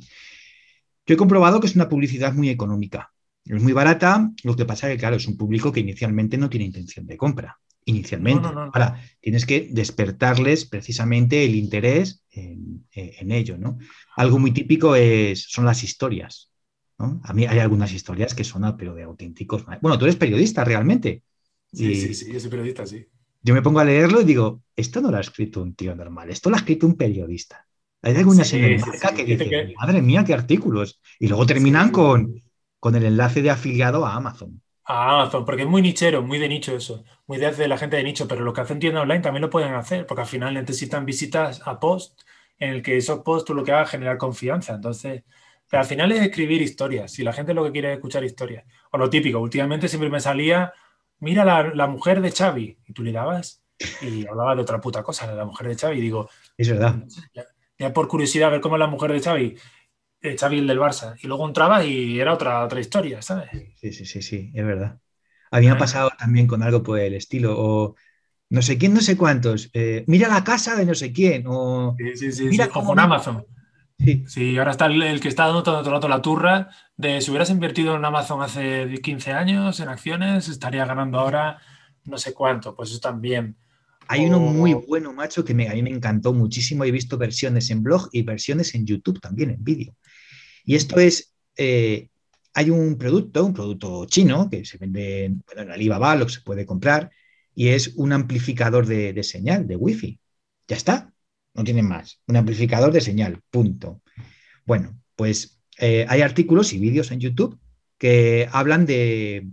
[1.05, 3.11] Yo he comprobado que es una publicidad muy económica.
[3.45, 6.49] Es muy barata, lo que pasa es que, claro, es un público que inicialmente no
[6.49, 7.57] tiene intención de compra.
[7.85, 8.47] Inicialmente.
[8.47, 13.77] Ahora, tienes que despertarles precisamente el interés en, ello, ¿no?
[14.15, 16.52] Algo muy típico es, son las historias.
[16.97, 19.65] A mí hay algunas historias que son, pero de auténticos.
[19.81, 21.23] Bueno, tú eres periodista realmente.
[21.71, 23.07] Sí, sí, sí, yo soy periodista, sí.
[23.41, 26.29] Yo me pongo a leerlo y digo, esto no lo ha escrito un tío normal,
[26.29, 27.67] esto lo ha escrito un periodista.
[28.01, 31.01] Hay algunas en el marca que dicen, madre mía, qué artículos.
[31.19, 32.35] Y luego terminan con,
[32.79, 34.61] con el enlace de afiliado a Amazon.
[34.85, 38.03] A Amazon, porque es muy nichero, muy de nicho eso, muy de la gente de
[38.03, 41.05] nicho, pero lo que hacen tienda online también lo pueden hacer, porque al final necesitan
[41.05, 42.19] visitas a post,
[42.59, 44.73] en el que esos posts tú lo que hagas es generar confianza.
[44.75, 45.23] Entonces,
[45.73, 48.63] pero al final es escribir historias, si la gente lo que quiere es escuchar historias.
[48.91, 50.71] O lo típico, últimamente siempre me salía,
[51.17, 53.63] mira la, mujer de Xavi, y tú le dabas
[54.03, 57.03] y hablaba de otra puta cosa, de la mujer de Xavi, y digo, es verdad
[57.79, 59.55] ya por curiosidad ver cómo es la mujer de Xavi,
[60.39, 63.49] Xavi el del Barça, y luego entraba y era otra, otra historia, ¿sabes?
[63.77, 64.99] Sí, sí, sí, sí, es verdad.
[65.49, 67.95] A mí me ha pasado también con algo por el estilo, o
[68.51, 71.95] no sé quién, no sé cuántos, eh, mira la casa de no sé quién, o
[71.97, 73.43] sí, sí, mira sí, con Amazon.
[74.03, 74.23] Sí.
[74.27, 77.49] sí, ahora está el, que está dando todo el rato la turra de si hubieras
[77.49, 81.61] invertido en Amazon hace 15 años en acciones, estaría ganando ahora
[82.05, 82.75] no sé cuánto.
[82.75, 83.55] Pues eso también.
[84.07, 86.83] Hay uno muy bueno, macho, que me, a mí me encantó muchísimo.
[86.83, 89.95] He visto versiones en blog y versiones en YouTube también, en vídeo.
[90.65, 92.09] Y esto es, eh,
[92.53, 96.65] hay un producto, un producto chino que se vende en Alibaba, lo que se puede
[96.65, 97.11] comprar,
[97.55, 100.19] y es un amplificador de, señal, de Wi-Fi.
[100.67, 101.12] Ya está,
[101.53, 102.19] no tienen más.
[102.27, 104.01] Un amplificador de señal, punto.
[104.65, 107.59] Bueno, pues eh, hay artículos y vídeos en YouTube
[107.97, 109.47] que hablan de,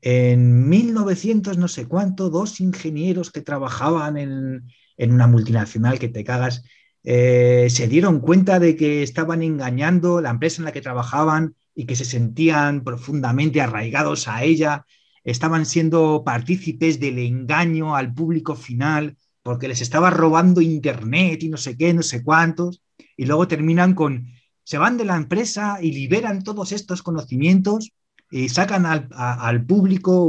[0.00, 4.64] en 1900 no sé cuánto, dos ingenieros que trabajaban en,
[4.98, 6.64] una multinacional que te cagas,
[7.04, 11.86] eh, se dieron cuenta de que estaban engañando la empresa en la que trabajaban y
[11.86, 14.84] que se sentían profundamente arraigados a ella,
[15.24, 21.56] estaban siendo partícipes del engaño al público final porque les estaba robando internet y no
[21.56, 22.82] sé qué, no sé cuántos,
[23.16, 24.28] y luego terminan con,
[24.64, 27.92] se van de la empresa y liberan todos estos conocimientos
[28.30, 30.24] y sacan al, público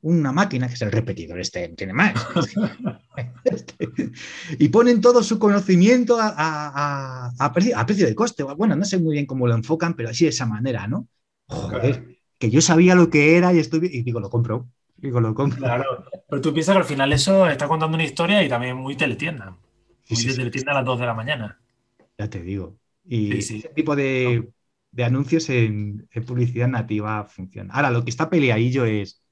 [0.00, 2.14] una máquina, que es el repetidor, este tiene más,
[4.58, 8.42] y ponen todo su conocimiento a, precio, de coste.
[8.42, 11.06] Bueno, no sé muy bien cómo lo enfocan, pero así de esa manera, ¿no?
[11.46, 14.68] Joder, que yo sabía lo que era y, estoy, y digo, lo compro.
[15.02, 15.58] Digo, lo compro.
[15.58, 18.96] Claro, pero tú piensas que al final eso está contando una historia y también muy
[18.96, 19.56] teletienda.
[20.08, 21.60] Muy de teletienda a las 2 de la mañana.
[22.16, 22.78] Ya te digo.
[23.04, 24.48] Y ese tipo de,
[24.92, 27.74] de anuncios en, publicidad nativa funciona.
[27.74, 29.24] Ahora, lo que está peleadillo es,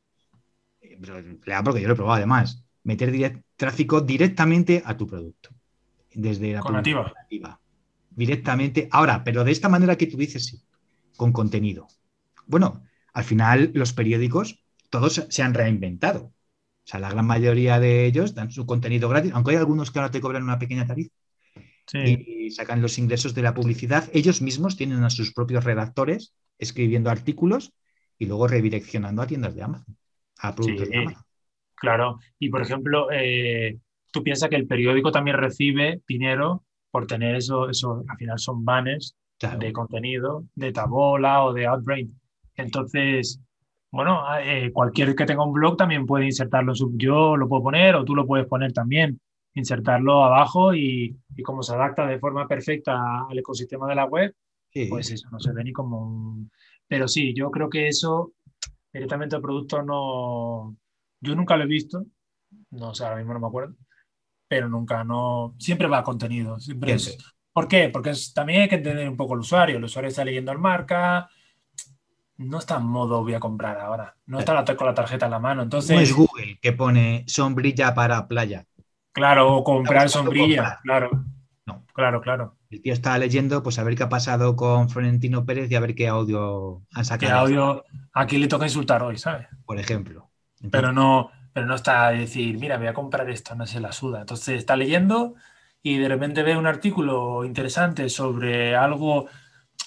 [0.81, 5.51] porque yo lo he probado además, meter tráfico directamente a tu producto.
[6.13, 7.61] Desde la con nativa.
[8.11, 8.89] Directamente.
[8.91, 10.61] Ahora, pero de esta manera que tú dices, sí,
[11.17, 11.87] con contenido.
[12.47, 16.25] Bueno, al final los periódicos, todos se han reinventado.
[16.25, 16.33] O
[16.91, 20.11] sea, la gran mayoría de ellos dan su contenido gratis, aunque hay algunos que ahora
[20.11, 21.15] te cobran una pequeña tarifa
[21.93, 24.09] y sacan los ingresos de la publicidad.
[24.13, 27.73] Ellos mismos tienen a sus propios redactores escribiendo artículos
[28.19, 29.97] y luego redireccionando a tiendas de Amazon,
[30.39, 31.23] a productos de Amazon.
[31.75, 33.79] Claro, y por ejemplo, eh,
[34.13, 38.65] tú piensas que el periódico también recibe dinero por tener eso, eso al final son
[38.65, 39.17] banners
[39.59, 42.21] de contenido, de Tabola o de Outbrain.
[42.57, 43.41] Entonces,
[43.91, 46.93] bueno, eh, cualquier que tenga un blog también puede insertarlo en su...
[46.97, 49.21] Yo lo puedo poner o tú lo puedes poner también
[49.55, 54.35] insertarlo abajo y, como se adapta de forma perfecta al ecosistema de la web,
[54.89, 56.51] pues eso no se ve ni como un...
[56.87, 58.33] Pero sí, yo creo que eso
[58.93, 60.77] directamente el producto no...
[61.21, 62.05] Yo nunca lo he visto,
[62.71, 63.75] no sé, ahora mismo no me acuerdo,
[64.47, 65.55] pero nunca, no...
[65.59, 67.19] Siempre va a contenido, siempre es...
[67.53, 67.89] ¿Por qué?
[67.89, 69.77] Porque también hay que entender un poco el usuario.
[69.77, 71.29] El usuario está leyendo el marca,
[72.41, 74.17] no está en modo voy a comprar ahora.
[74.27, 75.63] No está con la tarjeta en la mano.
[75.63, 78.65] Entonces, no es Google que pone sombrilla para playa.
[79.13, 81.11] Claro, o comprar sombrilla, claro.
[81.67, 81.85] No.
[81.93, 82.57] Claro, claro.
[82.71, 85.81] El tío estaba leyendo, pues a ver qué ha pasado con Florentino Pérez y a
[85.81, 87.31] ver qué audio han sacado.
[87.31, 89.47] ¿Qué audio a quién le toca insultar hoy, ¿sabes?
[89.67, 90.31] Por ejemplo.
[90.71, 93.93] pero no, pero no está a decir, mira, voy a comprar esto, no se la
[93.93, 94.21] suda.
[94.21, 95.35] Entonces está leyendo
[95.83, 99.27] y de repente ve un artículo interesante sobre algo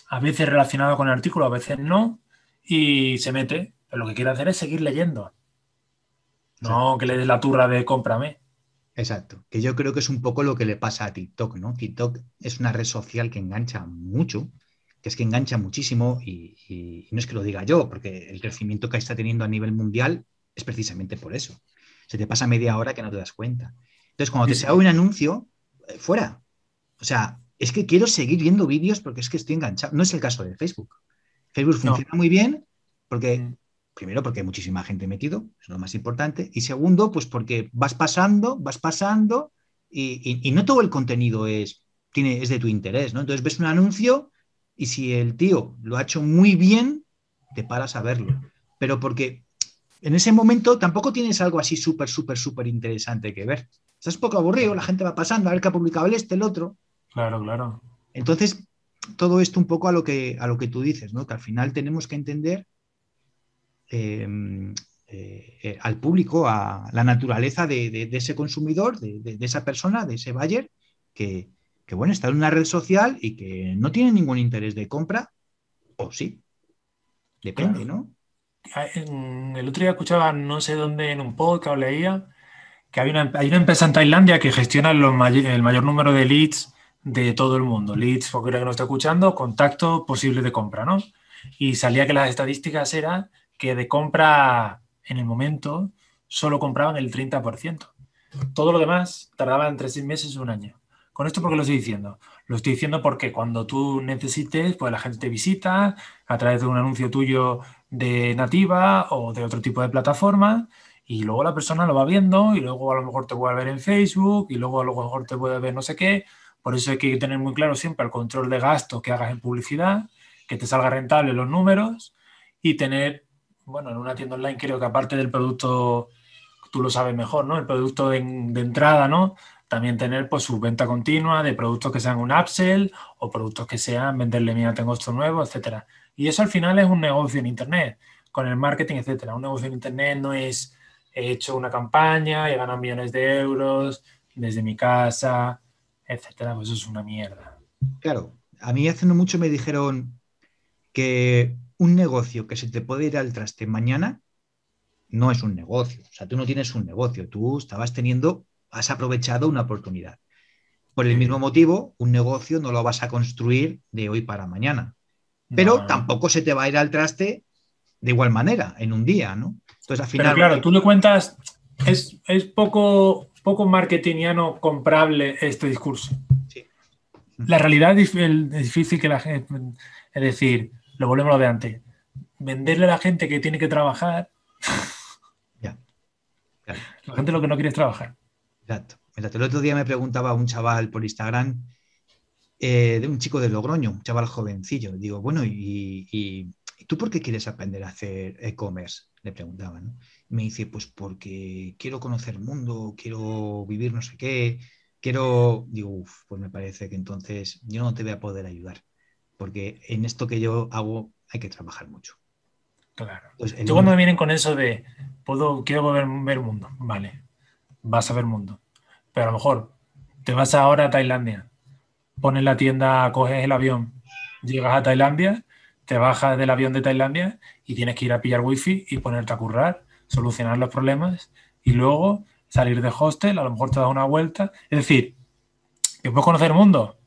[0.09, 2.19] a veces relacionado con el artículo, a veces no,
[2.63, 3.73] y se mete.
[3.87, 5.33] Pero lo que quiere hacer es seguir leyendo.
[6.61, 8.39] No que le des la turra de cómprame.
[8.95, 11.73] Exacto, que yo creo que es un poco lo que le pasa a TikTok, ¿no?
[11.73, 14.51] TikTok es una red social que engancha mucho,
[15.01, 18.39] que es que engancha muchísimo y, y no es que lo diga yo, porque el
[18.39, 21.59] crecimiento que está teniendo a nivel mundial es precisamente por eso.
[22.07, 23.73] Se te pasa media hora que no te das cuenta.
[24.11, 25.49] Entonces, cuando te sea un anuncio,
[25.87, 26.43] eh, fuera.
[27.01, 29.95] O sea, es que quiero seguir viendo vídeos porque es que estoy enganchado.
[29.95, 30.93] No es el caso de Facebook.
[31.53, 32.65] Facebook funciona muy bien
[33.07, 33.55] porque, mm.
[33.93, 36.49] primero, porque hay muchísima gente metido, es lo más importante.
[36.53, 39.51] Y segundo, pues porque vas pasando, vas pasando
[39.89, 43.21] y, no todo el contenido es, tiene, es de tu interés, ¿no?
[43.21, 44.31] Entonces ves un anuncio
[44.75, 47.05] y si el tío lo ha hecho muy bien,
[47.55, 48.41] te paras a verlo.
[48.79, 49.45] Pero porque
[50.01, 53.69] en ese momento tampoco tienes algo así súper, súper, súper interesante que ver.
[53.99, 56.41] Estás poco aburrido, la gente va pasando, a ver qué ha publicado el este, el
[56.41, 56.77] otro.
[57.13, 57.81] Claro, claro.
[58.13, 58.67] Entonces,
[59.17, 61.27] todo esto un poco a lo que, a lo que tú dices, ¿no?
[61.27, 62.67] Que al final tenemos que entender
[63.87, 64.73] em,
[65.07, 70.31] eh, eh, al público, a la naturaleza de, ese consumidor, de, esa persona, de ese
[70.31, 70.71] buyer,
[71.13, 71.49] que,
[71.85, 75.31] que, bueno, está en una red social y que no tiene ningún interés de compra,
[75.97, 76.41] o sí.
[77.43, 78.09] Depende, ¿no?
[78.95, 82.29] el otro día escuchaba, no sé dónde, en un podcast o leía,
[82.89, 86.72] que hay una, hay una empresa en Tailandia que gestiona el mayor número de leads
[87.03, 87.95] de todo el mundo.
[87.95, 90.97] Leads, porque que no está escuchando, contacto posible de compra, ¿no?
[91.57, 95.91] Y salía que las estadísticas eran que de compra en el momento
[96.27, 97.89] solo compraban el 30%.
[98.53, 100.79] Todo lo demás tardaba entre seis meses o un año.
[101.11, 102.17] ¿Con esto por qué lo estoy diciendo?
[102.47, 106.67] Lo estoy diciendo porque cuando tú necesites, pues la gente te visita a través de
[106.67, 107.59] un anuncio tuyo
[107.91, 110.69] de nativa o de otro tipo de plataforma
[111.05, 113.67] y luego la persona lo va viendo y luego a lo mejor te puede ver
[113.67, 116.25] en Facebook y luego a lo mejor te puede ver no sé qué.
[116.63, 119.41] Por eso hay que tener muy claro siempre el control de gasto que hagas en
[119.41, 120.09] publicidad,
[120.47, 122.15] que te salga rentable los números
[122.61, 123.25] y tener,
[123.65, 126.09] bueno, en una tienda online creo que aparte del producto,
[126.71, 127.57] tú lo sabes mejor, ¿no?
[127.57, 129.35] El producto de, entrada, ¿no?
[129.67, 133.77] También tener pues su venta continua de productos que sean un upsell o productos que
[133.77, 135.85] sean venderle, mira, tengo esto nuevo, etcétera.
[136.15, 137.99] Y eso al final es un negocio en Internet,
[138.31, 139.35] con el marketing, etcétera.
[139.35, 140.77] Un negocio en Internet no es
[141.13, 144.03] he hecho una campaña he ganado millones de euros
[144.35, 145.61] desde mi casa,
[146.07, 146.55] etcétera.
[146.55, 147.59] Pues eso es una mierda.
[147.99, 150.19] Claro, a mí hace no mucho me dijeron
[150.91, 154.21] que un negocio que se te puede ir al traste mañana
[155.09, 156.01] no es un negocio.
[156.03, 160.19] O sea, tú no tienes un negocio, tú estabas teniendo, has aprovechado una oportunidad.
[160.93, 164.95] Por el mismo motivo, un negocio no lo vas a construir de hoy para mañana
[165.55, 167.43] pero tampoco se te va a ir al traste
[168.01, 169.55] de igual manera en un día, ¿no?
[169.81, 170.25] Entonces, al final.
[170.27, 171.37] Pero claro, tú le cuentas,
[171.85, 172.19] es,
[172.55, 176.15] poco, poco marketingiano comprable este discurso.
[176.47, 176.65] Sí.
[177.37, 178.13] La realidad es
[178.49, 179.53] difícil que la gente.
[180.13, 181.81] Es decir, lo volvemos a lo de antes.
[182.39, 184.29] Venderle a la gente que tiene que trabajar.
[185.59, 185.77] Ya.
[187.05, 188.15] La gente lo que no quiere es trabajar.
[188.61, 188.95] Exacto.
[189.15, 191.61] El otro día me preguntaba un chaval por Instagram
[192.59, 194.93] eh, de un chico de Logroño, un chaval jovencillo.
[194.93, 196.51] Digo, bueno, ¿y,
[196.87, 199.03] tú por qué quieres aprender a hacer e-commerce?
[199.21, 199.95] Le preguntaba, ¿no?
[200.29, 204.59] me dice, pues porque quiero conocer el mundo, quiero vivir no sé qué,
[204.99, 208.83] quiero, digo, uff, pues me parece que entonces yo no te voy a poder ayudar,
[209.37, 212.15] porque en esto que yo hago hay que trabajar mucho.
[212.95, 213.29] Claro.
[213.39, 214.83] yo cuando me vienen con eso de,
[215.25, 217.23] puedo, quiero ver, ver mundo, vale,
[217.81, 218.59] vas a ver mundo,
[219.13, 219.73] pero a lo mejor
[220.23, 221.49] te vas ahora a Tailandia
[222.23, 224.01] pones la tienda, coges el avión,
[224.43, 225.43] llegas a Tailandia,
[225.85, 229.33] te bajas del avión de Tailandia y tienes que ir a pillar wifi y ponerte
[229.33, 231.31] a currar, solucionar los problemas
[231.63, 234.51] y luego salir de hostel, a lo mejor te das una vuelta.
[234.69, 235.15] Es decir,
[236.01, 236.97] que puedes conocer el mundo,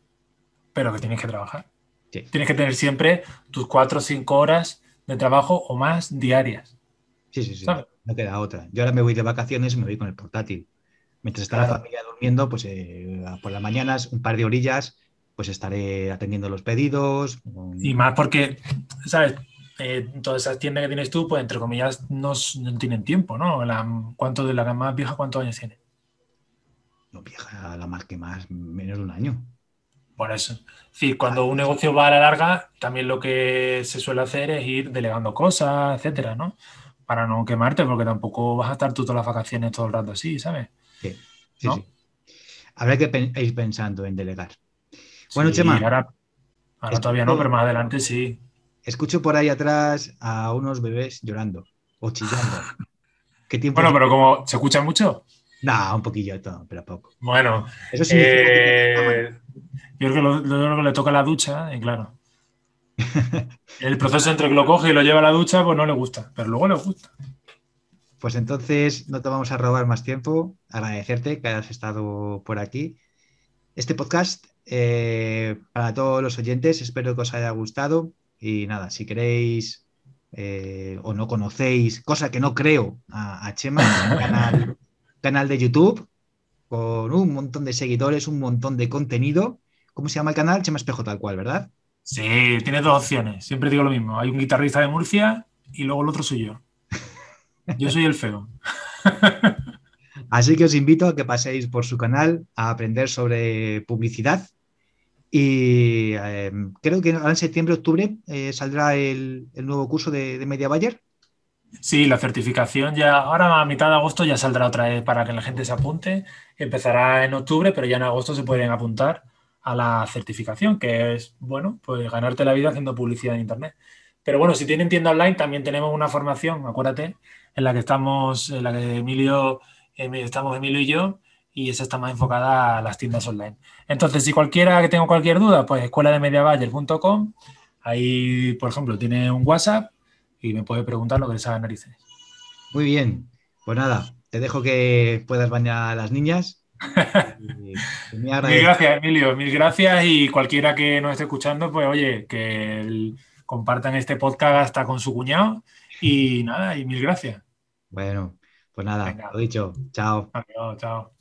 [0.72, 1.66] pero que tienes que trabajar.
[2.10, 6.76] Tienes que tener siempre tus cuatro o cinco horas de trabajo o más diarias.
[7.30, 7.66] Sí, sí, sí.
[7.66, 8.68] No queda otra.
[8.72, 10.68] Yo ahora me voy de vacaciones y me voy con el portátil.
[11.22, 14.96] Mientras está la familia durmiendo, pues eh, por las mañanas, un par de orillas,
[15.36, 17.38] pues estaré atendiendo los pedidos.
[17.78, 18.58] Y más porque,
[19.04, 19.34] ¿sabes?
[19.78, 22.32] Eh, todas esas tiendas que tienes tú, pues entre comillas, no,
[22.78, 23.62] tienen tiempo, ¿no?
[23.64, 25.78] La, ¿Cuánto de la más vieja, cuántos años tiene?
[27.12, 29.44] No vieja, la más que más, menos de un año.
[30.16, 30.54] Por eso.
[30.54, 34.50] Es decir, cuando un negocio va a la larga, también lo que se suele hacer
[34.50, 36.56] es ir delegando cosas, etcétera, ¿no?
[37.04, 40.12] Para no quemarte, porque tampoco vas a estar tú todas las vacaciones todo el rato
[40.12, 40.68] así, ¿sabes?
[41.02, 41.14] Sí,
[41.56, 41.68] sí,
[42.74, 44.52] Habrá que ir pensando en delegar.
[45.34, 45.76] Bueno, Chema.
[45.76, 48.40] Ahora, todavía no, pero más adelante sí.
[48.82, 51.64] Escucho por ahí atrás a unos bebés llorando
[51.98, 52.60] o chillando.
[53.48, 55.24] ¿Qué tiempo bueno, pero como se escucha mucho.
[55.62, 57.10] No, un poquillo todo, pero poco.
[57.20, 59.34] Bueno, eso eh,
[59.98, 62.12] yo creo que lo, que le toca la ducha, y claro.
[63.80, 65.92] El proceso entre que lo coge y lo lleva a la ducha, pues no le
[65.92, 67.10] gusta, pero luego le gusta.
[68.18, 70.56] Pues entonces no te vamos a robar más tiempo.
[70.70, 72.96] Agradecerte que hayas estado por aquí.
[73.74, 76.82] Este podcast eh, para todos los oyentes.
[76.82, 78.12] Espero que os haya gustado.
[78.38, 79.86] Y nada, si queréis
[80.32, 84.76] eh, o no conocéis, cosa que no creo, a, Chema, un canal,
[85.22, 86.06] canal de YouTube
[86.68, 89.60] con un montón de seguidores, un montón de contenido.
[89.94, 90.62] ¿Cómo se llama el canal?
[90.62, 91.70] Chema Espejo tal cual, ¿verdad?
[92.02, 93.44] Sí, tiene dos opciones.
[93.44, 94.18] Siempre digo lo mismo.
[94.18, 96.60] Hay un guitarrista de Murcia y luego el otro soy yo.
[97.78, 98.48] Yo soy el feo.
[100.30, 104.48] Así que os invito a que paséis por su canal a aprender sobre publicidad.
[105.38, 110.66] Y eh, creo que en septiembre, octubre eh, saldrá el, nuevo curso de, de Media
[110.66, 111.02] Bayer.
[111.82, 115.34] Sí, la certificación ya, ahora a mitad de agosto ya saldrá otra vez para que
[115.34, 116.24] la gente se apunte.
[116.56, 119.24] Empezará en octubre, pero ya en agosto se pueden apuntar
[119.60, 123.74] a la certificación, que es, bueno, pues ganarte la vida haciendo publicidad en Internet.
[124.22, 127.16] Pero bueno, si tienen tienda online, también tenemos una formación, acuérdate,
[127.54, 129.60] en la que estamos, en la que Emilio,
[129.96, 131.20] estamos Emilio y yo,
[131.56, 133.56] y esa está más enfocada a las tiendas online.
[133.88, 137.32] Entonces, si cualquiera que tenga cualquier duda, pues escuela de mediabayer.com,
[137.80, 139.90] ahí, por ejemplo, tiene un WhatsApp
[140.38, 141.96] y me puede preguntar lo que les haga narices.
[142.74, 143.30] Muy bien,
[143.64, 146.62] pues nada, te dejo que puedas bañar a las niñas.
[147.40, 153.14] mil gracias, Emilio, mil gracias y cualquiera que nos esté escuchando, pues oye, que
[153.46, 155.64] compartan este podcast hasta con su cuñado
[156.02, 157.42] y nada, y mil gracias.
[157.88, 158.36] Bueno,
[158.74, 160.28] pues nada, lo dicho, chao.
[160.34, 161.15] Adiós, chao.